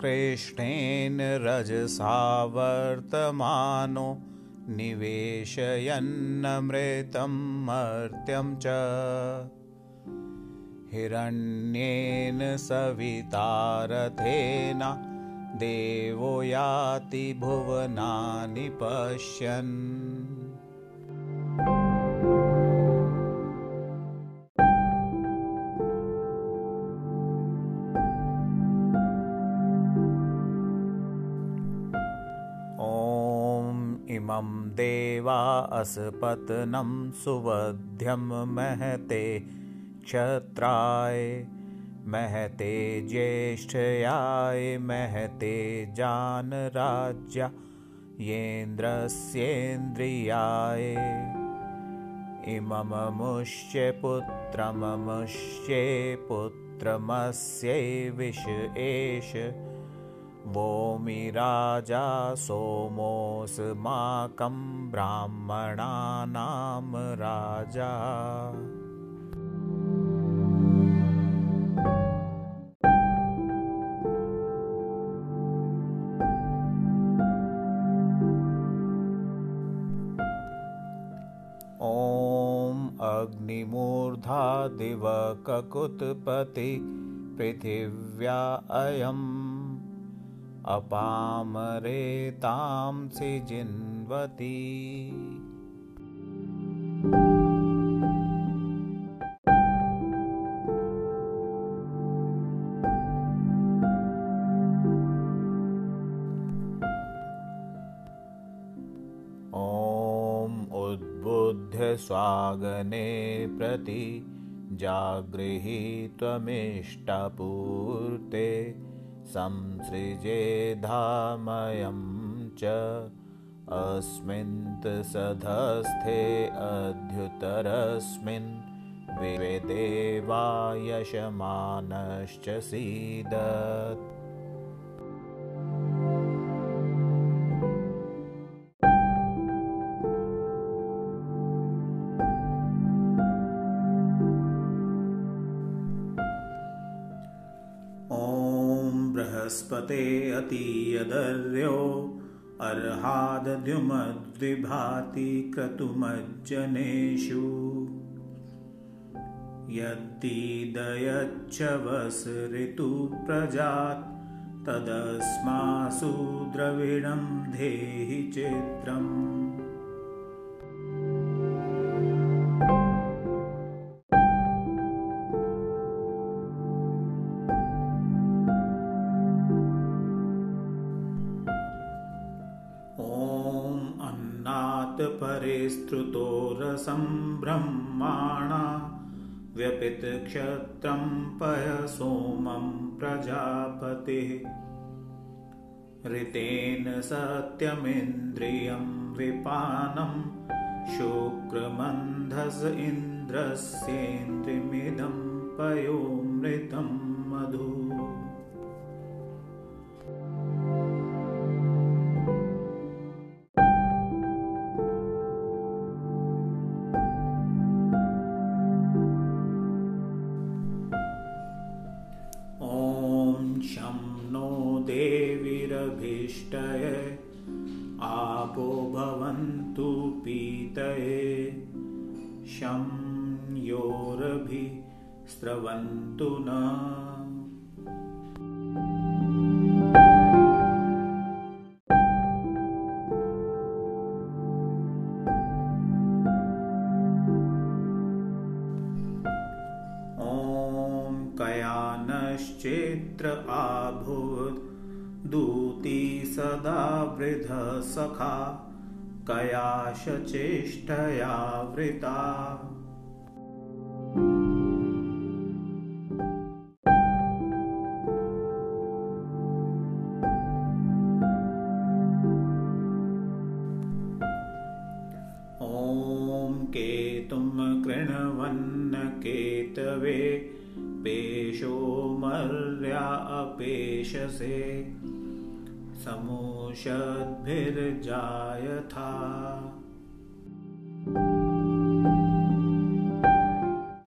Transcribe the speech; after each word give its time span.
कृष्णेन 0.00 1.18
रजसावर्तमानो 1.20 4.18
निवेशयन्नमृतं 4.68 7.64
मर्त्यं 7.64 8.56
च। 8.56 8.64
हिरण्येन 10.94 12.56
सवितारथेन 12.56 14.80
देवो 15.56 16.42
याति 16.42 17.36
भुवनानि 17.40 18.70
पश्यन् 18.82 20.04
इमं 34.24 34.68
देवा 34.72 35.68
असपत्नं 35.72 37.10
सुवध्यं 37.12 38.54
महते 38.54 39.24
क्षत्राय 40.04 41.44
महते 42.06 43.06
ज्येष्ठयाय 43.08 44.76
महते 44.78 45.92
जानराज्या 45.96 47.48
येन्द्रस्येन्द्रियाय। 48.20 50.94
इमममुष्य 52.56 53.90
पुत्रममुष्ये 53.90 55.84
पुत्रमस्यै 56.28 58.10
विष 58.16 58.44
एष 58.76 59.32
वोमि 60.46 61.30
राजा 61.30 62.34
सोमोऽस्माकं 62.34 64.90
ब्राह्मणानां 64.90 67.16
राजा। 67.16 68.52
अग्निमूर्धा 83.04 84.68
दिवककुत्पति 84.68 86.80
पृथिव्या 87.38 88.54
अयम् 88.54 89.53
अपामरेतांसि 90.66 91.78
जिन्वती 93.48 94.54
ॐ 109.54 110.56
उद्बुद्ध 110.82 111.94
स्वागने 112.06 113.06
प्रति 113.58 114.04
जागृही 114.80 116.08
त्वमिष्टपूर्ते 116.18 116.88
संसृजेधामयं 119.32 119.90
च 122.60 122.62
अस्मिन् 123.72 124.56
सधस्थे 125.12 126.20
अध्युतरस्मिन् 126.64 128.50
विवेदेवायशमानश्च 129.20 130.06
सीदत् 132.68 134.02
बृहस्पते 149.44 150.30
अतीयदर्यो 150.30 151.78
अर्हादद्युमद्विभाति 152.60 155.52
क्रतुमज्जनेषु। 155.54 157.42
यद्दीदयच्च 159.70 161.58
ऋतुप्रजात् 162.54 164.08
तदस्मासु 164.66 166.12
द्रविणं 166.56 167.22
धेहि 167.52 168.22
चित्रम् 168.34 169.63
परिस्तुतो 185.00 186.58
रसं 186.60 187.04
ब्रह्माणा 187.40 188.64
व्यपितक्षत्रं 189.56 191.02
पयसोमं 191.38 192.66
प्रजापतिः। 192.98 194.30
ऋतेन 196.10 197.00
सत्यमिन्द्रियं 197.00 198.84
विपानं 199.14 200.14
शुक्रमन्धस 200.98 202.60
इन्द्रस्येन्द्रिमिदं 202.64 205.16
पयोमृतं 205.58 206.88
मधु 207.30 207.83
भवन्तु 228.94 230.20
पीतये। 230.24 231.22
शं 232.46 233.56
योरभिस्रवन्तु 233.56 236.36
न। 236.40 236.50
ॐ 250.20 251.34
कयानश्चेत्र 251.38 253.44
आभूत् 253.50 254.73
दूती 255.34 256.00
सदा 256.26 256.82
वृधसखा 257.18 258.36
कयाशचेष्टया 259.30 261.32
वृता। 261.76 262.18
ॐ 275.60 276.64
केतुं 276.66 277.82
कृणवन्न 277.82 278.94
केतवे 278.94 280.22
पेशो 281.04 281.76
मर्या 282.18 283.06
अपेशसे। 283.40 284.60
समोषद्भिर्जायथा। 286.04 287.10